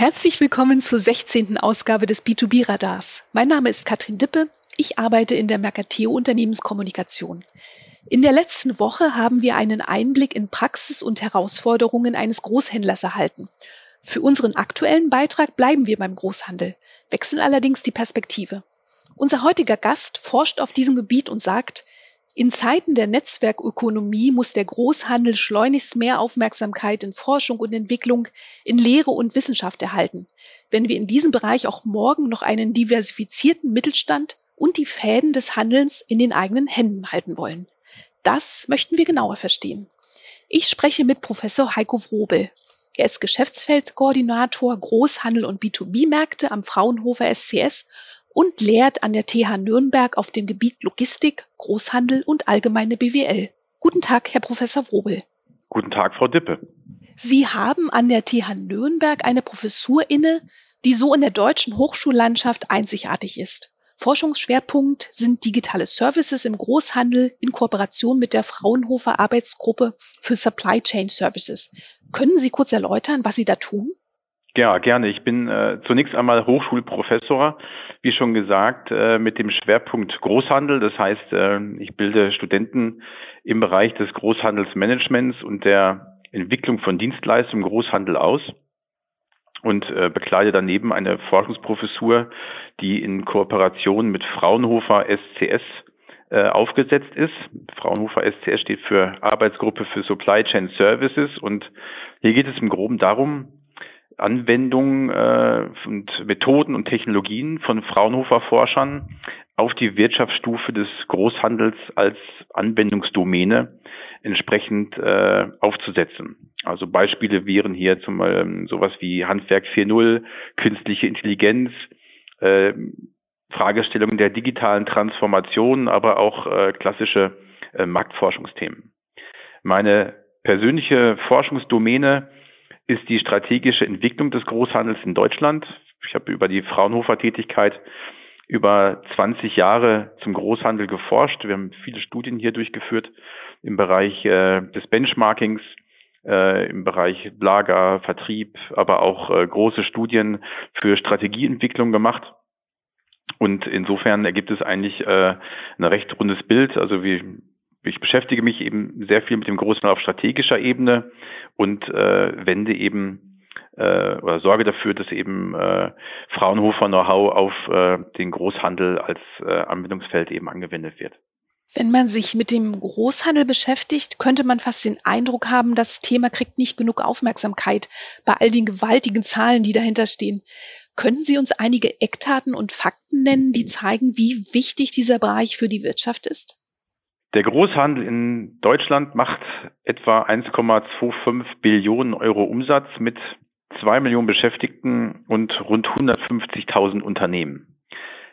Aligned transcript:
Herzlich 0.00 0.40
willkommen 0.40 0.80
zur 0.80 0.98
16. 0.98 1.58
Ausgabe 1.58 2.06
des 2.06 2.24
B2B-Radars. 2.24 3.24
Mein 3.34 3.48
Name 3.48 3.68
ist 3.68 3.84
Katrin 3.84 4.16
Dippe. 4.16 4.48
Ich 4.78 4.98
arbeite 4.98 5.34
in 5.34 5.46
der 5.46 5.58
Mercateo 5.58 6.10
Unternehmenskommunikation. 6.10 7.44
In 8.08 8.22
der 8.22 8.32
letzten 8.32 8.80
Woche 8.80 9.14
haben 9.14 9.42
wir 9.42 9.56
einen 9.56 9.82
Einblick 9.82 10.34
in 10.34 10.48
Praxis 10.48 11.02
und 11.02 11.20
Herausforderungen 11.20 12.16
eines 12.16 12.40
Großhändlers 12.40 13.02
erhalten. 13.02 13.50
Für 14.00 14.22
unseren 14.22 14.56
aktuellen 14.56 15.10
Beitrag 15.10 15.54
bleiben 15.54 15.86
wir 15.86 15.98
beim 15.98 16.14
Großhandel, 16.14 16.76
wechseln 17.10 17.40
allerdings 17.40 17.82
die 17.82 17.90
Perspektive. 17.90 18.62
Unser 19.16 19.42
heutiger 19.42 19.76
Gast 19.76 20.16
forscht 20.16 20.62
auf 20.62 20.72
diesem 20.72 20.96
Gebiet 20.96 21.28
und 21.28 21.42
sagt, 21.42 21.84
in 22.40 22.50
Zeiten 22.50 22.94
der 22.94 23.06
Netzwerkökonomie 23.06 24.30
muss 24.30 24.54
der 24.54 24.64
Großhandel 24.64 25.36
schleunigst 25.36 25.94
mehr 25.94 26.20
Aufmerksamkeit 26.20 27.04
in 27.04 27.12
Forschung 27.12 27.58
und 27.58 27.74
Entwicklung, 27.74 28.28
in 28.64 28.78
Lehre 28.78 29.10
und 29.10 29.34
Wissenschaft 29.34 29.82
erhalten, 29.82 30.26
wenn 30.70 30.88
wir 30.88 30.96
in 30.96 31.06
diesem 31.06 31.32
Bereich 31.32 31.66
auch 31.66 31.84
morgen 31.84 32.30
noch 32.30 32.40
einen 32.40 32.72
diversifizierten 32.72 33.74
Mittelstand 33.74 34.38
und 34.56 34.78
die 34.78 34.86
Fäden 34.86 35.34
des 35.34 35.54
Handelns 35.54 36.00
in 36.00 36.18
den 36.18 36.32
eigenen 36.32 36.66
Händen 36.66 37.12
halten 37.12 37.36
wollen. 37.36 37.66
Das 38.22 38.68
möchten 38.68 38.96
wir 38.96 39.04
genauer 39.04 39.36
verstehen. 39.36 39.90
Ich 40.48 40.66
spreche 40.66 41.04
mit 41.04 41.20
Professor 41.20 41.76
Heiko 41.76 42.00
Wrobel. 42.04 42.50
Er 42.96 43.04
ist 43.04 43.20
Geschäftsfeldkoordinator 43.20 44.80
Großhandel 44.80 45.44
und 45.44 45.62
B2B-Märkte 45.62 46.50
am 46.52 46.64
Fraunhofer 46.64 47.34
SCS 47.34 47.88
und 48.32 48.60
lehrt 48.60 49.02
an 49.02 49.12
der 49.12 49.26
TH 49.26 49.58
Nürnberg 49.58 50.16
auf 50.16 50.30
dem 50.30 50.46
Gebiet 50.46 50.82
Logistik, 50.82 51.46
Großhandel 51.58 52.22
und 52.24 52.48
allgemeine 52.48 52.96
BWL. 52.96 53.50
Guten 53.80 54.00
Tag, 54.00 54.32
Herr 54.32 54.40
Professor 54.40 54.86
Wrobel. 54.90 55.22
Guten 55.68 55.90
Tag, 55.90 56.14
Frau 56.14 56.28
Dippe. 56.28 56.58
Sie 57.16 57.46
haben 57.46 57.90
an 57.90 58.08
der 58.08 58.24
TH 58.24 58.54
Nürnberg 58.56 59.24
eine 59.24 59.42
Professur 59.42 60.08
inne, 60.08 60.40
die 60.84 60.94
so 60.94 61.14
in 61.14 61.20
der 61.20 61.30
deutschen 61.30 61.76
Hochschullandschaft 61.76 62.70
einzigartig 62.70 63.38
ist. 63.38 63.72
Forschungsschwerpunkt 63.96 65.10
sind 65.12 65.44
digitale 65.44 65.84
Services 65.84 66.46
im 66.46 66.56
Großhandel 66.56 67.36
in 67.40 67.52
Kooperation 67.52 68.18
mit 68.18 68.32
der 68.32 68.42
Fraunhofer 68.42 69.20
Arbeitsgruppe 69.20 69.94
für 70.22 70.36
Supply 70.36 70.80
Chain 70.80 71.10
Services. 71.10 71.72
Können 72.10 72.38
Sie 72.38 72.48
kurz 72.48 72.72
erläutern, 72.72 73.26
was 73.26 73.36
Sie 73.36 73.44
da 73.44 73.56
tun? 73.56 73.92
Ja, 74.56 74.78
gerne. 74.78 75.08
Ich 75.08 75.22
bin 75.22 75.48
äh, 75.48 75.78
zunächst 75.86 76.14
einmal 76.14 76.44
Hochschulprofessor, 76.44 77.58
wie 78.02 78.12
schon 78.12 78.34
gesagt, 78.34 78.90
äh, 78.90 79.18
mit 79.18 79.38
dem 79.38 79.50
Schwerpunkt 79.50 80.20
Großhandel. 80.20 80.80
Das 80.80 80.98
heißt, 80.98 81.32
äh, 81.32 81.60
ich 81.78 81.96
bilde 81.96 82.32
Studenten 82.32 83.02
im 83.44 83.60
Bereich 83.60 83.94
des 83.94 84.12
Großhandelsmanagements 84.12 85.42
und 85.44 85.64
der 85.64 86.18
Entwicklung 86.32 86.80
von 86.80 86.98
Dienstleistungen 86.98 87.62
Großhandel 87.62 88.16
aus 88.16 88.40
und 89.62 89.88
äh, 89.90 90.10
bekleide 90.10 90.50
daneben 90.50 90.92
eine 90.92 91.18
Forschungsprofessur, 91.28 92.30
die 92.80 93.02
in 93.02 93.24
Kooperation 93.24 94.08
mit 94.08 94.24
Fraunhofer 94.24 95.06
SCS 95.06 95.62
äh, 96.30 96.48
aufgesetzt 96.48 97.14
ist. 97.14 97.34
Fraunhofer 97.76 98.22
SCS 98.22 98.60
steht 98.62 98.80
für 98.80 99.14
Arbeitsgruppe 99.20 99.84
für 99.92 100.02
Supply 100.02 100.42
Chain 100.44 100.70
Services 100.76 101.38
und 101.38 101.70
hier 102.20 102.32
geht 102.32 102.48
es 102.48 102.58
im 102.60 102.68
Groben 102.68 102.98
darum, 102.98 103.48
Anwendungen 104.20 105.10
äh, 105.10 105.68
und 105.86 106.10
Methoden 106.26 106.74
und 106.74 106.86
Technologien 106.86 107.58
von 107.60 107.82
Fraunhofer-Forschern 107.82 109.08
auf 109.56 109.74
die 109.74 109.96
Wirtschaftsstufe 109.96 110.72
des 110.72 110.88
Großhandels 111.08 111.76
als 111.94 112.16
Anwendungsdomäne 112.54 113.80
entsprechend 114.22 114.96
äh, 114.98 115.48
aufzusetzen. 115.60 116.52
Also 116.64 116.86
Beispiele 116.86 117.46
wären 117.46 117.74
hier 117.74 118.00
zum 118.00 118.18
Beispiel 118.18 118.66
sowas 118.68 118.92
wie 119.00 119.24
Handwerk 119.24 119.64
4.0, 119.74 120.22
künstliche 120.56 121.06
Intelligenz, 121.06 121.70
äh, 122.40 122.72
Fragestellungen 123.50 124.18
der 124.18 124.30
digitalen 124.30 124.86
Transformation, 124.86 125.88
aber 125.88 126.18
auch 126.18 126.46
äh, 126.46 126.72
klassische 126.72 127.36
äh, 127.72 127.86
Marktforschungsthemen. 127.86 128.92
Meine 129.62 130.14
persönliche 130.42 131.18
Forschungsdomäne 131.28 132.28
ist 132.86 133.08
die 133.08 133.20
strategische 133.20 133.86
Entwicklung 133.86 134.30
des 134.30 134.44
Großhandels 134.44 134.98
in 135.04 135.14
Deutschland. 135.14 135.66
Ich 136.06 136.14
habe 136.14 136.32
über 136.32 136.48
die 136.48 136.62
Fraunhofer-Tätigkeit 136.62 137.80
über 138.48 139.02
20 139.14 139.54
Jahre 139.54 140.16
zum 140.22 140.32
Großhandel 140.32 140.88
geforscht. 140.88 141.44
Wir 141.44 141.52
haben 141.52 141.70
viele 141.84 142.00
Studien 142.00 142.38
hier 142.38 142.50
durchgeführt 142.50 143.08
im 143.62 143.76
Bereich 143.76 144.24
äh, 144.24 144.62
des 144.72 144.86
Benchmarkings, 144.88 145.62
äh, 146.24 146.68
im 146.68 146.82
Bereich 146.82 147.30
Lager, 147.38 148.00
Vertrieb, 148.00 148.58
aber 148.74 149.02
auch 149.02 149.30
äh, 149.30 149.46
große 149.46 149.84
Studien 149.84 150.42
für 150.80 150.96
Strategieentwicklung 150.96 151.92
gemacht. 151.92 152.24
Und 153.38 153.66
insofern 153.68 154.24
ergibt 154.24 154.50
es 154.50 154.60
eigentlich 154.60 155.00
äh, 155.06 155.36
ein 155.78 155.84
recht 155.84 156.18
rundes 156.18 156.42
Bild. 156.42 156.76
Also 156.76 157.04
wie 157.04 157.22
ich 157.82 157.98
beschäftige 158.00 158.42
mich 158.42 158.60
eben 158.60 159.06
sehr 159.08 159.22
viel 159.22 159.36
mit 159.36 159.48
dem 159.48 159.56
Großhandel 159.56 159.90
auf 159.90 160.00
strategischer 160.00 160.58
Ebene 160.58 161.10
und 161.56 161.82
äh, 161.88 162.46
wende 162.46 162.74
eben 162.74 163.40
äh, 163.76 164.16
oder 164.16 164.40
sorge 164.40 164.64
dafür, 164.64 164.94
dass 164.94 165.10
eben 165.10 165.54
äh, 165.54 165.92
Fraunhofer 166.30 166.88
Know-how 166.88 167.32
auf 167.32 167.52
äh, 167.68 167.98
den 168.18 168.30
Großhandel 168.30 168.98
als 168.98 169.20
äh, 169.40 169.50
Anwendungsfeld 169.50 170.30
eben 170.30 170.48
angewendet 170.48 171.00
wird. 171.00 171.14
Wenn 171.74 171.92
man 171.92 172.08
sich 172.08 172.34
mit 172.34 172.50
dem 172.50 172.78
Großhandel 172.78 173.44
beschäftigt, 173.44 174.18
könnte 174.18 174.44
man 174.44 174.58
fast 174.58 174.84
den 174.84 174.98
Eindruck 175.04 175.50
haben, 175.50 175.76
das 175.76 176.00
Thema 176.00 176.28
kriegt 176.28 176.58
nicht 176.58 176.76
genug 176.76 177.00
Aufmerksamkeit 177.00 177.88
bei 178.24 178.34
all 178.34 178.50
den 178.50 178.64
gewaltigen 178.64 179.22
Zahlen, 179.22 179.62
die 179.62 179.72
dahinter 179.72 180.06
stehen. 180.06 180.42
Könnten 180.96 181.22
Sie 181.22 181.38
uns 181.38 181.52
einige 181.52 182.00
Eckdaten 182.00 182.54
und 182.56 182.72
Fakten 182.72 183.22
nennen, 183.22 183.52
die 183.52 183.66
zeigen, 183.66 184.16
wie 184.16 184.44
wichtig 184.52 184.90
dieser 184.90 185.20
Bereich 185.20 185.56
für 185.56 185.68
die 185.68 185.84
Wirtschaft 185.84 186.26
ist? 186.26 186.59
Der 187.32 187.44
Großhandel 187.44 188.04
in 188.04 188.60
Deutschland 188.60 189.14
macht 189.14 189.40
etwa 189.84 190.22
1,25 190.22 191.44
Billionen 191.62 192.12
Euro 192.12 192.42
Umsatz 192.42 192.88
mit 192.98 193.18
zwei 193.80 194.00
Millionen 194.00 194.26
Beschäftigten 194.26 195.24
und 195.28 195.52
rund 195.60 195.86
150.000 195.86 197.02
Unternehmen. 197.02 197.76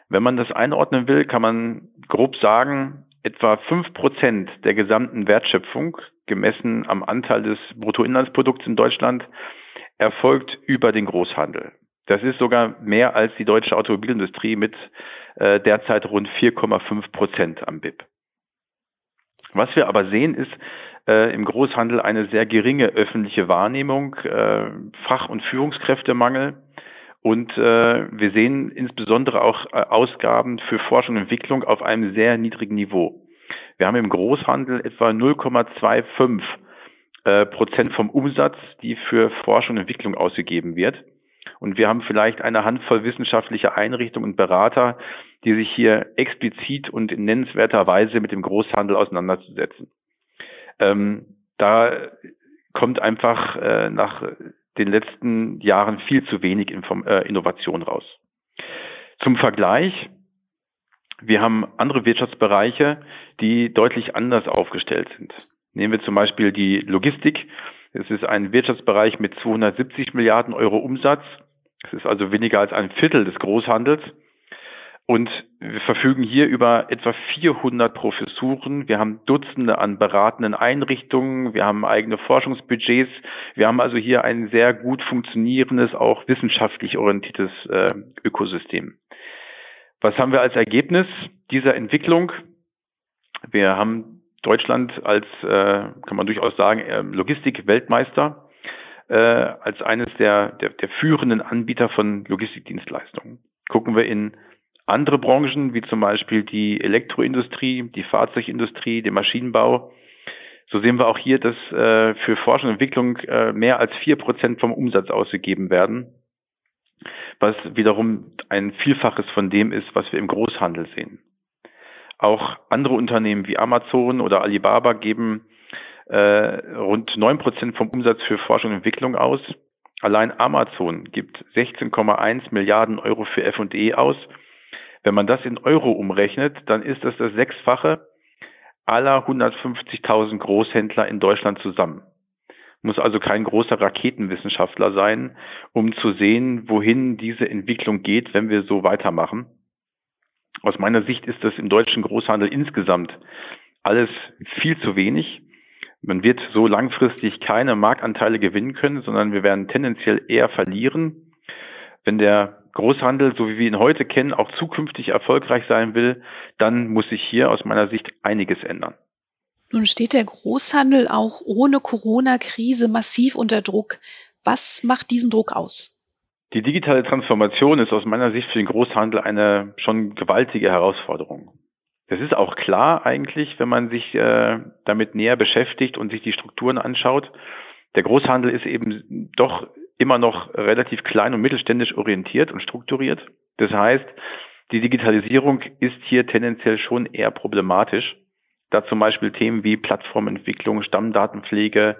Wenn 0.10 0.24
man 0.24 0.36
das 0.36 0.52
einordnen 0.52 1.08
will, 1.08 1.26
kann 1.26 1.44
man 1.44 1.90
grob 2.08 2.36
sagen, 2.38 3.06
etwa 3.22 3.58
fünf 3.68 3.94
Prozent 3.94 4.50
der 4.64 4.74
gesamten 4.74 5.28
Wertschöpfung, 5.28 5.98
gemessen 6.26 6.88
am 6.88 7.04
Anteil 7.04 7.44
des 7.44 7.60
Bruttoinlandsprodukts 7.76 8.66
in 8.66 8.76
Deutschland, 8.76 9.24
erfolgt 10.00 10.58
über 10.66 10.92
den 10.92 11.06
Großhandel. 11.06 11.72
Das 12.08 12.24
ist 12.24 12.40
sogar 12.40 12.80
mehr 12.82 13.16
als 13.16 13.32
die 13.38 13.46
deutsche 13.46 13.76
Automobilindustrie 13.76 14.56
mit 14.56 14.76
äh, 15.36 15.60
derzeit 15.60 16.06
rund 16.06 16.28
4,5 16.40 17.12
Prozent 17.12 17.68
am 17.68 17.80
BIP. 17.80 18.04
Was 19.54 19.74
wir 19.76 19.88
aber 19.88 20.10
sehen, 20.10 20.36
ist 20.36 20.52
äh, 21.08 21.34
im 21.34 21.46
Großhandel 21.46 22.02
eine 22.02 22.28
sehr 22.28 22.46
geringe 22.46 22.88
öffentliche 22.88 23.48
Wahrnehmung, 23.48 24.16
äh, 24.16 24.66
Fach- 25.08 25.30
und 25.30 25.42
Führungskräftemangel. 25.44 26.56
Und 27.22 27.52
äh, 27.58 28.08
wir 28.12 28.32
sehen 28.32 28.72
insbesondere 28.72 29.42
auch 29.42 29.66
äh, 29.74 29.78
Ausgaben 29.78 30.60
für 30.70 30.80
Forschung 30.80 31.16
und 31.16 31.24
Entwicklung 31.24 31.64
auf 31.64 31.82
einem 31.82 32.14
sehr 32.14 32.38
niedrigen 32.38 32.76
Niveau. 32.76 33.22
Wir 33.78 33.88
haben 33.88 33.96
im 33.96 34.10
Großhandel 34.10 34.86
etwa 34.86 35.10
0,25 35.10 36.42
äh, 37.26 37.46
Prozent 37.48 37.94
vom 37.94 38.10
Umsatz, 38.10 38.56
die 38.82 38.96
für 39.10 39.30
Forschung 39.44 39.76
und 39.76 39.82
Entwicklung 39.82 40.16
ausgegeben 40.16 40.76
wird. 40.76 41.04
Und 41.60 41.78
wir 41.78 41.88
haben 41.88 42.02
vielleicht 42.02 42.42
eine 42.42 42.64
Handvoll 42.64 43.04
wissenschaftlicher 43.04 43.78
Einrichtungen 43.78 44.32
und 44.32 44.36
Berater, 44.36 44.98
die 45.44 45.54
sich 45.54 45.70
hier 45.76 46.08
explizit 46.18 46.90
und 46.90 47.12
in 47.12 47.26
nennenswerter 47.26 47.86
Weise 47.88 48.20
mit 48.20 48.32
dem 48.32 48.42
Großhandel 48.42 48.96
auseinanderzusetzen. 48.96 49.92
Ähm, 50.80 51.26
da 51.58 52.10
kommt 52.74 53.02
einfach 53.02 53.56
äh, 53.56 53.90
nach 53.90 54.24
den 54.78 54.90
letzten 54.90 55.60
Jahren 55.62 56.00
viel 56.02 56.24
zu 56.26 56.42
wenig 56.42 56.70
Inform 56.70 57.06
äh, 57.08 57.22
Innovation 57.22 57.82
raus. 57.82 58.04
Zum 59.24 59.36
Vergleich, 59.38 59.94
wir 61.22 61.42
haben 61.42 61.66
andere 61.78 62.06
Wirtschaftsbereiche, 62.06 63.02
die 63.42 63.74
deutlich 63.74 64.16
anders 64.16 64.48
aufgestellt 64.48 65.10
sind. 65.18 65.34
Nehmen 65.74 65.94
wir 65.94 66.02
zum 66.02 66.16
Beispiel 66.16 66.52
die 66.52 66.80
Logistik. 66.80 67.48
Es 67.98 68.12
ist 68.12 68.24
ein 68.24 68.54
Wirtschaftsbereich 68.54 69.20
mit 69.20 69.34
270 69.42 70.14
Milliarden 70.14 70.54
Euro 70.54 70.78
Umsatz. 70.78 71.24
Es 71.84 71.94
ist 71.94 72.06
also 72.06 72.32
weniger 72.32 72.60
als 72.60 72.72
ein 72.72 72.92
Viertel 72.92 73.26
des 73.26 73.34
Großhandels. 73.36 74.02
Und 75.08 75.30
wir 75.60 75.80
verfügen 75.82 76.22
hier 76.22 76.46
über 76.46 76.92
etwa 76.92 77.14
400 77.34 77.94
Professuren. 77.94 78.88
Wir 78.88 79.00
haben 79.00 79.22
Dutzende 79.26 79.80
an 79.80 79.98
beratenden 79.98 80.54
Einrichtungen. 80.54 81.56
Wir 81.56 81.66
haben 81.66 81.86
eigene 81.86 82.20
Forschungsbudgets. 82.20 83.10
Wir 83.56 83.68
haben 83.68 83.82
also 83.82 83.98
hier 83.98 84.24
ein 84.24 84.50
sehr 84.50 84.74
gut 84.74 85.02
funktionierendes, 85.02 85.96
auch 85.96 86.28
wissenschaftlich 86.28 86.98
orientiertes 86.98 87.52
äh, 87.70 87.88
Ökosystem. 88.24 89.00
Was 90.02 90.16
haben 90.18 90.34
wir 90.34 90.42
als 90.42 90.56
Ergebnis 90.56 91.08
dieser 91.50 91.74
Entwicklung? 91.74 92.32
Wir 93.50 93.76
haben 93.76 94.22
Deutschland 94.48 94.94
als, 95.06 95.26
äh, 95.44 95.48
kann 95.48 96.16
man 96.16 96.26
durchaus 96.26 96.56
sagen, 96.56 96.80
äh, 96.80 97.02
Logistik-Weltmeister 97.02 98.48
äh, 99.10 99.16
als 99.16 99.82
eines 99.82 100.08
der, 100.18 100.54
der, 100.54 100.70
der 100.70 100.88
führenden 101.02 101.42
Anbieter 101.42 101.90
von 101.90 102.24
Logistikdienstleistungen. 102.26 103.40
Gucken 103.68 103.98
wir 103.98 104.06
in 104.06 104.38
andere 104.86 105.18
Branchen, 105.18 105.74
wie 105.74 105.82
zum 105.82 106.00
Beispiel 106.00 106.44
die 106.44 106.80
Elektroindustrie, 106.80 107.92
die 107.94 108.04
Fahrzeugindustrie, 108.04 109.02
den 109.02 109.16
Maschinenbau, 109.16 109.92
so 110.70 110.80
sehen 110.80 110.98
wir 110.98 111.08
auch 111.08 111.18
hier, 111.18 111.40
dass 111.40 111.56
äh, 111.72 112.16
für 112.26 112.38
Forschung 112.46 112.70
und 112.70 112.76
Entwicklung 112.76 113.18
äh, 113.18 113.52
mehr 113.52 113.82
als 113.82 113.92
vier 114.04 114.16
Prozent 114.16 114.62
vom 114.62 114.74
Umsatz 114.74 115.10
ausgegeben 115.10 115.70
werden, 115.70 116.08
was 117.42 117.56
wiederum 117.76 118.32
ein 118.48 118.72
Vielfaches 118.84 119.26
von 119.34 119.50
dem 119.50 119.74
ist, 119.74 119.88
was 119.94 120.10
wir 120.14 120.20
im 120.20 120.28
Großhandel 120.28 120.88
sehen. 120.96 121.20
Auch 122.18 122.58
andere 122.70 122.96
Unternehmen 122.96 123.48
wie 123.48 123.58
Amazon 123.58 124.22
oder 124.22 124.42
Alibaba 124.42 124.94
geben 124.94 125.46
äh, 126.08 126.18
rund 126.76 127.16
neun 127.18 127.38
Prozent 127.38 127.76
vom 127.76 127.90
Umsatz 127.90 128.20
für 128.28 128.38
Forschung 128.40 128.72
und 128.72 128.78
Entwicklung 128.78 129.16
aus. 129.16 129.42
Allein 130.02 130.38
Amazon 130.40 131.06
gibt 131.06 131.44
16,1 131.56 132.44
Milliarden 132.52 133.00
Euro 133.00 133.26
für 133.26 133.44
F&E 133.44 133.94
aus. 133.94 134.16
Wenn 135.04 135.16
man 135.16 135.28
das 135.28 135.44
in 135.46 135.58
Euro 135.58 135.92
umrechnet, 135.92 136.56
dann 136.68 136.84
ist 136.84 137.04
das 137.04 137.16
das 137.18 137.34
Sechsfache 137.34 137.94
aller 138.86 139.28
150.000 139.28 140.38
Großhändler 140.38 141.08
in 141.08 141.20
Deutschland 141.20 141.60
zusammen. 141.60 142.04
Muss 142.82 143.00
also 143.00 143.20
kein 143.20 143.44
großer 143.44 143.80
Raketenwissenschaftler 143.82 144.94
sein, 144.94 145.36
um 145.74 145.94
zu 145.96 146.14
sehen, 146.14 146.70
wohin 146.70 147.18
diese 147.18 147.50
Entwicklung 147.50 148.02
geht, 148.02 148.34
wenn 148.34 148.50
wir 148.50 148.64
so 148.64 148.84
weitermachen. 148.84 149.48
Aus 150.64 150.80
meiner 150.80 151.04
Sicht 151.04 151.26
ist 151.26 151.44
das 151.44 151.54
im 151.58 151.70
deutschen 151.70 152.04
Großhandel 152.04 152.50
insgesamt 152.50 153.12
alles 153.84 154.10
viel 154.62 154.80
zu 154.82 154.96
wenig. 154.96 155.42
Man 156.02 156.24
wird 156.24 156.40
so 156.54 156.68
langfristig 156.68 157.40
keine 157.40 157.76
Marktanteile 157.76 158.40
gewinnen 158.40 158.74
können, 158.74 159.02
sondern 159.02 159.32
wir 159.32 159.44
werden 159.44 159.68
tendenziell 159.68 160.24
eher 160.28 160.50
verlieren. 160.50 161.34
Wenn 162.04 162.18
der 162.18 162.64
Großhandel, 162.74 163.36
so 163.38 163.50
wie 163.50 163.58
wir 163.58 163.68
ihn 163.68 163.80
heute 163.80 164.06
kennen, 164.06 164.34
auch 164.34 164.52
zukünftig 164.60 165.10
erfolgreich 165.10 165.64
sein 165.68 165.96
will, 165.96 166.22
dann 166.58 166.90
muss 166.90 167.10
sich 167.10 167.22
hier 167.30 167.50
aus 167.50 167.66
meiner 167.66 167.90
Sicht 167.90 168.12
einiges 168.22 168.62
ändern. 168.64 168.94
Nun 169.72 169.86
steht 169.86 170.14
der 170.14 170.24
Großhandel 170.24 171.08
auch 171.08 171.42
ohne 171.46 171.80
Corona-Krise 171.80 172.88
massiv 172.88 173.36
unter 173.36 173.62
Druck. 173.62 174.00
Was 174.44 174.84
macht 174.84 175.12
diesen 175.12 175.30
Druck 175.30 175.52
aus? 175.54 175.97
Die 176.54 176.62
digitale 176.62 177.04
Transformation 177.04 177.80
ist 177.80 177.92
aus 177.92 178.06
meiner 178.06 178.32
Sicht 178.32 178.48
für 178.50 178.60
den 178.60 178.68
Großhandel 178.68 179.20
eine 179.20 179.74
schon 179.78 180.16
gewaltige 180.16 180.72
Herausforderung. 180.72 181.52
Das 182.08 182.22
ist 182.22 182.34
auch 182.34 182.56
klar 182.56 183.06
eigentlich, 183.06 183.60
wenn 183.60 183.68
man 183.68 183.90
sich 183.90 184.16
äh, 184.16 184.60
damit 184.86 185.14
näher 185.14 185.36
beschäftigt 185.36 185.98
und 185.98 186.10
sich 186.10 186.22
die 186.22 186.32
Strukturen 186.32 186.78
anschaut. 186.78 187.30
Der 187.96 188.04
Großhandel 188.04 188.52
ist 188.52 188.66
eben 188.66 189.30
doch 189.36 189.68
immer 189.98 190.18
noch 190.18 190.54
relativ 190.54 191.04
klein 191.04 191.34
und 191.34 191.42
mittelständisch 191.42 191.98
orientiert 191.98 192.52
und 192.52 192.62
strukturiert. 192.62 193.20
Das 193.58 193.72
heißt, 193.72 194.06
die 194.72 194.80
Digitalisierung 194.80 195.62
ist 195.80 195.98
hier 196.06 196.28
tendenziell 196.28 196.78
schon 196.78 197.08
eher 197.08 197.32
problematisch. 197.32 198.16
Da 198.70 198.86
zum 198.86 199.00
Beispiel 199.00 199.32
Themen 199.32 199.64
wie 199.64 199.78
Plattformentwicklung, 199.78 200.84
Stammdatenpflege, 200.84 201.98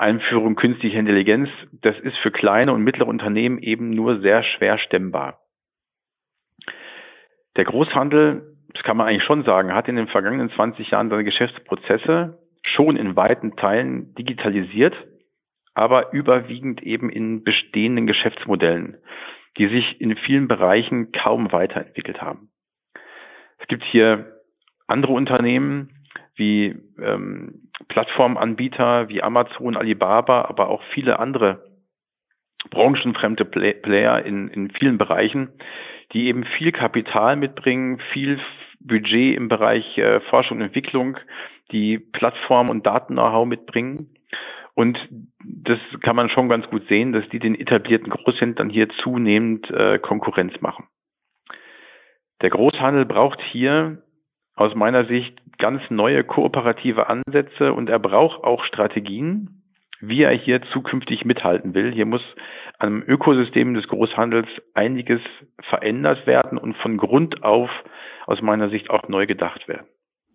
Einführung 0.00 0.56
künstlicher 0.56 0.98
Intelligenz, 0.98 1.48
das 1.72 1.98
ist 2.00 2.16
für 2.18 2.30
kleine 2.30 2.72
und 2.72 2.82
mittlere 2.82 3.06
Unternehmen 3.06 3.58
eben 3.58 3.90
nur 3.90 4.20
sehr 4.20 4.42
schwer 4.42 4.78
stemmbar. 4.78 5.40
Der 7.56 7.64
Großhandel, 7.64 8.56
das 8.72 8.82
kann 8.82 8.96
man 8.96 9.08
eigentlich 9.08 9.24
schon 9.24 9.44
sagen, 9.44 9.74
hat 9.74 9.88
in 9.88 9.96
den 9.96 10.08
vergangenen 10.08 10.50
20 10.50 10.90
Jahren 10.90 11.10
seine 11.10 11.24
Geschäftsprozesse 11.24 12.38
schon 12.62 12.96
in 12.96 13.16
weiten 13.16 13.56
Teilen 13.56 14.14
digitalisiert 14.14 14.94
aber 15.74 16.12
überwiegend 16.12 16.82
eben 16.82 17.10
in 17.10 17.44
bestehenden 17.44 18.06
Geschäftsmodellen, 18.06 18.98
die 19.58 19.68
sich 19.68 20.00
in 20.00 20.16
vielen 20.16 20.48
Bereichen 20.48 21.12
kaum 21.12 21.52
weiterentwickelt 21.52 22.20
haben. 22.20 22.50
Es 23.58 23.66
gibt 23.68 23.84
hier 23.84 24.36
andere 24.86 25.12
Unternehmen 25.12 25.99
wie 26.36 26.76
ähm, 27.00 27.70
Plattformanbieter 27.88 29.08
wie 29.08 29.22
Amazon, 29.22 29.76
Alibaba, 29.76 30.42
aber 30.42 30.68
auch 30.68 30.82
viele 30.94 31.18
andere 31.18 31.64
branchenfremde 32.70 33.44
Player 33.44 34.24
in, 34.24 34.48
in 34.48 34.70
vielen 34.70 34.98
Bereichen, 34.98 35.48
die 36.12 36.26
eben 36.26 36.44
viel 36.58 36.72
Kapital 36.72 37.36
mitbringen, 37.36 38.00
viel 38.12 38.38
Budget 38.80 39.36
im 39.36 39.48
Bereich 39.48 39.98
äh, 39.98 40.20
Forschung 40.20 40.58
und 40.58 40.64
Entwicklung, 40.64 41.16
die 41.72 41.98
Plattform 41.98 42.68
und 42.68 42.86
Daten-Know-how 42.86 43.46
mitbringen 43.46 44.14
und 44.74 44.98
das 45.44 45.78
kann 46.00 46.16
man 46.16 46.30
schon 46.30 46.48
ganz 46.48 46.66
gut 46.68 46.86
sehen, 46.88 47.12
dass 47.12 47.28
die 47.28 47.38
den 47.38 47.54
etablierten 47.54 48.10
Großhändlern 48.10 48.70
hier 48.70 48.88
zunehmend 49.02 49.70
äh, 49.70 49.98
Konkurrenz 49.98 50.58
machen. 50.60 50.86
Der 52.40 52.50
Großhandel 52.50 53.04
braucht 53.04 53.40
hier 53.52 54.02
aus 54.60 54.74
meiner 54.74 55.06
Sicht 55.06 55.34
ganz 55.56 55.80
neue 55.88 56.22
kooperative 56.22 57.08
Ansätze 57.08 57.72
und 57.72 57.88
er 57.88 57.98
braucht 57.98 58.44
auch 58.44 58.62
Strategien, 58.64 59.62
wie 60.00 60.22
er 60.22 60.36
hier 60.36 60.60
zukünftig 60.74 61.24
mithalten 61.24 61.72
will. 61.72 61.92
Hier 61.92 62.04
muss 62.04 62.20
am 62.78 63.02
Ökosystem 63.02 63.72
des 63.72 63.88
Großhandels 63.88 64.46
einiges 64.74 65.22
verändert 65.70 66.26
werden 66.26 66.58
und 66.58 66.76
von 66.76 66.98
Grund 66.98 67.42
auf 67.42 67.70
aus 68.26 68.42
meiner 68.42 68.68
Sicht 68.68 68.90
auch 68.90 69.08
neu 69.08 69.26
gedacht 69.26 69.66
werden. 69.66 69.86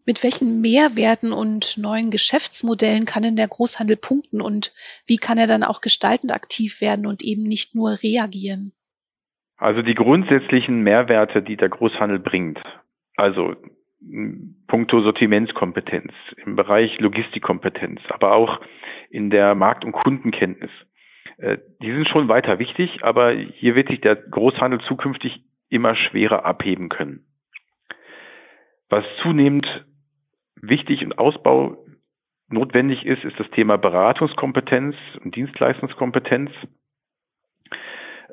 Mit 0.08 0.24
welchen 0.24 0.60
Mehrwerten 0.60 1.32
und 1.32 1.78
neuen 1.78 2.10
Geschäftsmodellen 2.10 3.06
kann 3.06 3.22
denn 3.22 3.36
der 3.36 3.48
Großhandel 3.48 3.96
punkten 3.96 4.42
und 4.42 4.72
wie 5.06 5.18
kann 5.18 5.38
er 5.38 5.48
dann 5.48 5.64
auch 5.64 5.82
gestaltend 5.82 6.34
aktiv 6.34 6.82
werden 6.82 7.06
und 7.06 7.22
eben 7.22 7.44
nicht 7.44 7.76
nur 7.76 7.92
reagieren? 8.02 8.74
Also 9.58 9.84
die 9.84 9.94
grundsätzlichen 9.94 10.82
Mehrwerte, 10.82 11.44
die 11.44 11.58
der 11.58 11.70
Großhandel 11.70 12.18
bringt, 12.18 12.60
also 13.16 13.56
puncto 14.68 15.02
Sortimentskompetenz, 15.02 16.12
im 16.46 16.56
Bereich 16.56 17.00
Logistikkompetenz, 17.00 18.02
aber 18.10 18.34
auch 18.34 18.62
in 19.10 19.30
der 19.30 19.56
Markt- 19.56 19.86
und 19.86 19.92
Kundenkenntnis, 19.92 20.72
äh, 21.38 21.58
die 21.82 21.92
sind 21.92 22.08
schon 22.08 22.28
weiter 22.28 22.60
wichtig, 22.60 23.04
aber 23.04 23.32
hier 23.32 23.76
wird 23.76 23.90
sich 23.90 24.02
der 24.02 24.16
Großhandel 24.16 24.80
zukünftig 24.82 25.42
immer 25.70 25.96
schwerer 25.96 26.46
abheben 26.46 26.90
können. 26.90 27.26
Was 28.90 29.04
zunehmend 29.22 29.86
wichtig 30.62 31.04
und 31.04 31.18
Ausbau 31.18 31.78
notwendig 32.50 33.06
ist, 33.06 33.24
ist 33.24 33.40
das 33.40 33.50
Thema 33.52 33.78
Beratungskompetenz 33.78 34.96
und 35.24 35.36
Dienstleistungskompetenz. 35.36 36.52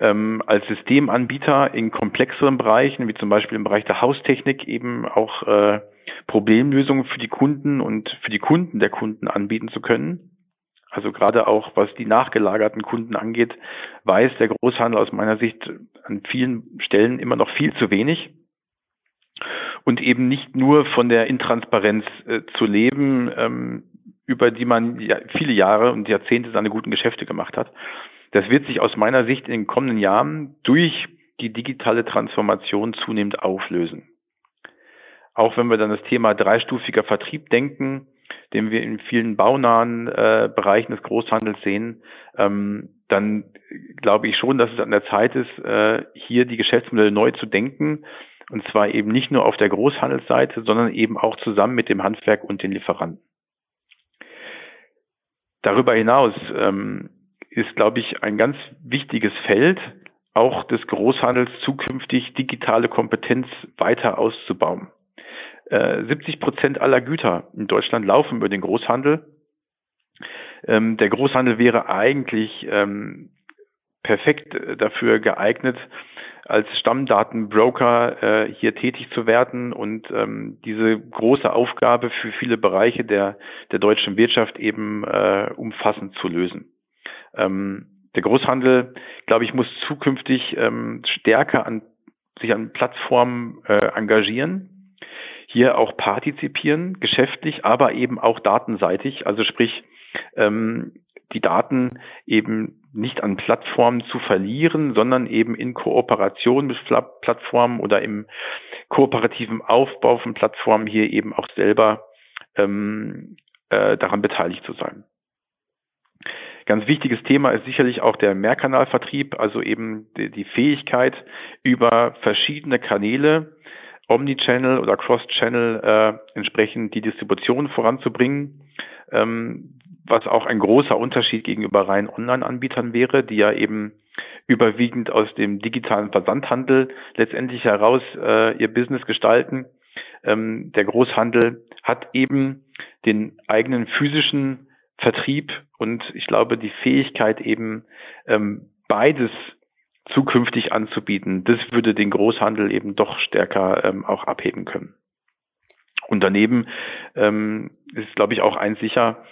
Ähm, 0.03 0.43
als 0.47 0.67
Systemanbieter 0.67 1.73
in 1.75 1.93
komplexeren 1.93 2.59
Bereichen, 2.59 3.07
wie 3.07 3.15
zum 3.15 3.29
Beispiel 3.29 3.55
im 3.55 3.63
Bereich 3.63 3.85
der 3.85 4.01
Haustechnik, 4.01 4.67
eben 4.67 5.07
auch 5.07 5.45
äh, 5.45 5.81
Problemlösungen 6.27 7.05
für 7.05 7.19
die 7.19 7.29
Kunden 7.29 7.81
und 7.81 8.11
für 8.23 8.31
die 8.31 8.41
Kunden 8.41 8.81
der 8.81 8.91
Kunden 8.91 9.29
anbieten 9.29 9.69
zu 9.69 9.81
können. 9.81 10.31
Also 10.91 11.13
gerade 11.13 11.47
auch 11.47 11.77
was 11.77 11.89
die 11.95 12.05
nachgelagerten 12.05 12.83
Kunden 12.83 13.15
angeht, 13.15 13.55
weiß 14.03 14.33
der 14.41 14.49
Großhandel 14.49 15.01
aus 15.01 15.13
meiner 15.13 15.37
Sicht 15.37 15.71
an 16.03 16.23
vielen 16.29 16.81
Stellen 16.81 17.21
immer 17.21 17.37
noch 17.37 17.51
viel 17.51 17.73
zu 17.75 17.91
wenig 17.91 18.31
und 19.85 20.01
eben 20.01 20.27
nicht 20.27 20.57
nur 20.57 20.85
von 20.87 21.09
der 21.09 21.31
Intransparenz 21.31 22.05
äh, 22.27 22.41
zu 22.59 22.67
leben, 22.67 23.31
ähm, 23.37 23.85
über 24.27 24.51
die 24.51 24.65
man 24.65 24.99
ja, 24.99 25.19
viele 25.39 25.53
Jahre 25.53 25.93
und 25.93 26.09
Jahrzehnte 26.09 26.51
seine 26.51 26.71
guten 26.71 26.91
Geschäfte 26.91 27.25
gemacht 27.25 27.57
hat. 27.57 27.73
Das 28.33 28.49
wird 28.49 28.67
sich 28.67 28.81
aus 28.81 28.97
meiner 28.97 29.25
Sicht 29.25 29.47
in 29.47 29.53
den 29.53 29.67
kommenden 29.67 29.99
Jahren 29.99 30.57
durch 30.65 31.09
die 31.41 31.53
digitale 31.53 32.05
Transformation 32.05 32.95
zunehmend 32.95 33.43
auflösen. 33.43 34.09
Auch 35.35 35.57
wenn 35.57 35.69
wir 35.69 35.77
dann 35.77 35.91
das 35.91 36.03
Thema 36.09 36.35
dreistufiger 36.35 37.05
Vertrieb 37.05 37.49
denken, 37.51 38.09
den 38.53 38.71
wir 38.71 38.83
in 38.83 38.99
vielen 38.99 39.37
baunahen 39.37 40.09
äh, 40.09 40.51
Bereichen 40.55 40.93
des 40.93 41.03
Großhandels 41.03 41.59
sehen, 41.63 42.03
ähm, 42.37 42.91
dann 43.09 43.45
glaube 43.97 44.29
ich 44.29 44.37
schon, 44.37 44.59
dass 44.59 44.71
es 44.73 44.81
an 44.81 44.91
der 44.91 45.05
Zeit 45.07 45.35
ist, 45.35 45.59
äh, 45.65 46.05
hier 46.15 46.45
die 46.45 46.57
Geschäftsmodelle 46.57 47.11
neu 47.11 47.31
zu 47.33 47.47
denken 47.47 48.05
und 48.51 48.67
zwar 48.69 48.89
eben 48.89 49.11
nicht 49.11 49.31
nur 49.31 49.47
auf 49.47 49.57
der 49.57 49.69
Großhandelsseite, 49.71 50.63
sondern 50.63 50.93
eben 50.93 51.17
auch 51.17 51.37
zusammen 51.39 51.75
mit 51.75 51.89
dem 51.89 52.03
Handwerk 52.03 52.45
und 52.45 52.63
den 52.63 52.73
Lieferanten. 52.73 53.23
Darüber 55.63 55.95
hinaus 55.95 56.35
ähm, 56.55 57.11
ist, 57.55 57.75
glaube 57.77 58.01
ich, 58.01 58.23
ein 58.23 58.39
ganz 58.39 58.57
wichtiges 58.83 59.33
Feld, 59.47 59.79
auch 60.35 60.65
des 60.65 60.87
Großhandels 60.87 61.51
zukünftig 61.65 62.35
digitale 62.35 62.89
Kompetenz 62.89 63.47
weiter 63.77 64.19
auszubauen. 64.19 64.89
Äh, 65.67 66.05
70 66.05 66.41
Prozent 66.41 66.81
aller 66.81 67.01
Güter 67.01 67.49
in 67.55 67.67
Deutschland 67.67 68.07
laufen 68.07 68.39
über 68.39 68.49
den 68.49 68.63
Großhandel. 68.63 69.27
Ähm, 70.67 70.97
der 70.97 71.11
Großhandel 71.11 71.59
wäre 71.59 71.89
eigentlich 71.89 72.67
ähm, 72.69 73.31
perfekt 74.03 74.57
dafür 74.79 75.21
geeignet, 75.21 75.77
als 76.45 76.67
Stammdatenbroker 76.79 78.23
äh, 78.23 78.55
hier 78.55 78.75
tätig 78.75 79.09
zu 79.15 79.27
werden 79.27 79.73
und 79.73 80.11
ähm, 80.11 80.59
diese 80.65 80.99
große 80.99 81.53
Aufgabe 81.53 82.11
für 82.11 82.33
viele 82.33 82.57
Bereiche 82.57 83.05
der, 83.05 83.39
der 83.71 83.79
deutschen 83.79 84.17
Wirtschaft 84.17 84.59
eben 84.59 85.05
äh, 85.05 85.51
umfassend 85.57 86.17
zu 86.17 86.29
lösen. 86.29 86.72
Ähm, 87.37 87.87
der 88.15 88.23
Großhandel, 88.23 88.95
glaube 89.27 89.45
ich, 89.45 89.55
muss 89.55 89.67
zukünftig 89.87 90.57
ähm, 90.57 91.03
stärker 91.07 91.67
an 91.67 91.83
sich 92.41 92.53
an 92.53 92.73
Plattformen 92.73 93.63
äh, 93.67 93.87
engagieren, 93.95 94.97
hier 95.47 95.79
auch 95.79 95.97
partizipieren, 95.97 96.99
geschäftlich, 97.01 97.65
aber 97.65 97.93
eben 97.93 98.19
auch 98.19 98.41
datenseitig. 98.41 99.27
Also 99.27 99.45
sprich, 99.45 99.85
ähm, 100.37 100.93
die 101.33 101.41
Daten 101.41 101.91
eben 102.27 102.83
nicht 102.93 103.23
an 103.23 103.37
Plattformen 103.37 104.03
zu 104.11 104.19
verlieren, 104.19 104.95
sondern 104.95 105.27
eben 105.27 105.55
in 105.55 105.73
Kooperation 105.75 106.67
mit 106.67 106.79
Plattformen 107.23 107.81
oder 107.81 108.03
im 108.03 108.27
kooperativen 108.89 109.63
Aufbau 109.63 110.19
von 110.19 110.35
Plattformen 110.35 110.87
hier 110.87 111.11
eben 111.11 111.33
auch 111.33 111.49
selber 111.55 112.05
ähm, 112.57 113.37
äh, 113.71 113.97
daran 113.97 114.21
beteiligt 114.21 114.65
zu 114.65 114.75
sein. 114.75 115.05
Ganz 116.67 116.87
wichtiges 116.87 117.23
Thema 117.25 117.51
ist 117.51 117.65
sicherlich 117.65 118.01
auch 118.01 118.17
der 118.17 118.35
Mehrkanalvertrieb, 118.35 119.39
also 119.39 119.61
eben 119.61 120.07
die, 120.17 120.45
Fähigkeit 120.45 121.15
über 121.63 122.15
verschiedene 122.23 122.79
Kanäle, 122.79 123.57
Omnichannel 124.09 124.79
oder 124.79 124.97
Cross-Channel 124.97 125.81
äh, 125.83 126.37
entsprechend 126.37 126.95
die 126.95 127.01
Distribution 127.01 127.69
voranzubringen. 127.69 128.61
Ähm, 129.11 129.79
was 130.05 130.27
auch 130.27 130.47
ein 130.47 130.59
großer 130.59 130.97
Unterschied 130.97 131.45
gegenüber 131.45 131.89
rein 131.89 132.09
Online-Anbietern 132.09 132.93
wäre, 132.93 133.23
die 133.23 133.37
ja 133.37 133.53
eben 133.53 133.93
überwiegend 134.47 135.11
aus 135.11 135.33
dem 135.35 135.61
digitalen 135.61 136.11
Versandhandel 136.11 136.89
letztendlich 137.17 137.65
heraus 137.65 138.03
äh, 138.17 138.57
ihr 138.59 138.73
Business 138.73 139.05
gestalten. 139.07 139.67
Ähm, 140.25 140.73
der 140.75 140.85
Großhandel 140.85 141.65
hat 141.83 142.09
eben 142.13 142.65
den 143.07 143.39
eigenen 143.47 143.87
physischen 143.87 144.69
Vertrieb 144.99 145.53
und 145.83 146.05
ich 146.15 146.27
glaube 146.27 146.57
die 146.57 146.73
Fähigkeit 146.83 147.41
eben 147.41 147.85
ähm, 148.29 148.71
beides 148.87 149.31
zukünftig 150.15 150.73
anzubieten, 150.73 151.43
das 151.43 151.59
würde 151.73 151.93
den 151.93 152.11
Großhandel 152.11 152.73
eben 152.73 152.95
doch 152.95 153.19
stärker 153.19 153.85
ähm, 153.85 154.05
auch 154.05 154.25
abheben 154.25 154.65
können. 154.65 154.95
Und 156.07 156.21
daneben 156.21 156.69
ähm, 157.17 157.73
ist, 157.95 158.15
glaube 158.15 158.35
ich, 158.35 158.43
auch 158.43 158.55
eins 158.55 158.79
sicher, 158.79 159.25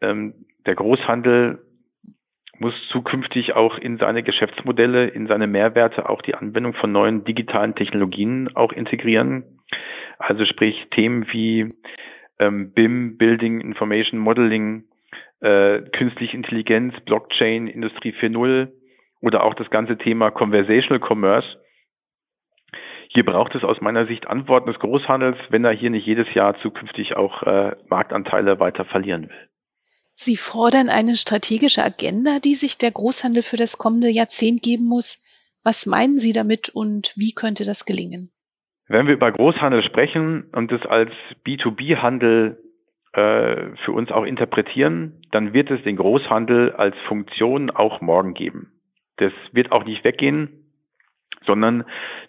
ähm, 0.00 0.46
der 0.64 0.76
Großhandel 0.76 1.62
muss 2.58 2.74
zukünftig 2.90 3.54
auch 3.54 3.76
in 3.76 3.98
seine 3.98 4.22
Geschäftsmodelle, 4.22 5.08
in 5.08 5.26
seine 5.26 5.46
Mehrwerte 5.46 6.08
auch 6.08 6.22
die 6.22 6.34
Anwendung 6.34 6.72
von 6.72 6.90
neuen 6.90 7.24
digitalen 7.24 7.74
Technologien 7.74 8.50
auch 8.56 8.72
integrieren. 8.72 9.44
Also 10.18 10.44
sprich 10.46 10.86
Themen 10.90 11.26
wie 11.32 11.68
ähm, 12.38 12.72
BIM, 12.72 13.18
Building 13.18 13.60
Information 13.60 14.18
Modeling, 14.18 14.84
äh, 15.40 15.80
künstliche 15.90 16.36
Intelligenz, 16.36 16.94
Blockchain, 17.04 17.66
Industrie 17.66 18.12
4.0 18.12 18.72
oder 19.20 19.44
auch 19.44 19.54
das 19.54 19.70
ganze 19.70 19.96
Thema 19.98 20.30
Conversational 20.30 21.00
Commerce. 21.00 21.46
Hier 23.10 23.24
braucht 23.24 23.54
es 23.54 23.64
aus 23.64 23.80
meiner 23.80 24.06
Sicht 24.06 24.26
Antworten 24.26 24.66
des 24.66 24.78
Großhandels, 24.78 25.38
wenn 25.48 25.64
er 25.64 25.72
hier 25.72 25.90
nicht 25.90 26.06
jedes 26.06 26.32
Jahr 26.34 26.60
zukünftig 26.60 27.16
auch 27.16 27.42
äh, 27.42 27.76
Marktanteile 27.88 28.60
weiter 28.60 28.84
verlieren 28.84 29.28
will. 29.28 29.48
Sie 30.14 30.36
fordern 30.36 30.88
eine 30.88 31.14
strategische 31.14 31.84
Agenda, 31.84 32.40
die 32.42 32.54
sich 32.54 32.76
der 32.76 32.90
Großhandel 32.90 33.42
für 33.42 33.56
das 33.56 33.78
kommende 33.78 34.08
Jahrzehnt 34.08 34.62
geben 34.62 34.84
muss. 34.84 35.24
Was 35.64 35.86
meinen 35.86 36.18
Sie 36.18 36.32
damit 36.32 36.68
und 36.68 37.12
wie 37.16 37.32
könnte 37.32 37.64
das 37.64 37.84
gelingen? 37.84 38.30
Wenn 38.88 39.06
wir 39.06 39.14
über 39.14 39.30
Großhandel 39.30 39.82
sprechen 39.84 40.50
und 40.52 40.72
es 40.72 40.82
als 40.86 41.12
B2B-Handel 41.46 42.58
äh, 43.12 43.76
für 43.84 43.92
uns 43.92 44.10
auch 44.10 44.24
interpretieren, 44.24 45.17
dann 45.30 45.52
wird 45.52 45.70
es 45.70 45.82
den 45.82 45.96
Großhandel 45.96 46.72
als 46.72 46.96
Funktion 47.06 47.70
auch 47.70 48.00
morgen 48.00 48.34
geben. 48.34 48.72
Das 49.16 49.32
wird 49.52 49.72
auch 49.72 49.84
nicht 49.84 50.04
weggehen, 50.04 50.72
sondern 51.44 51.84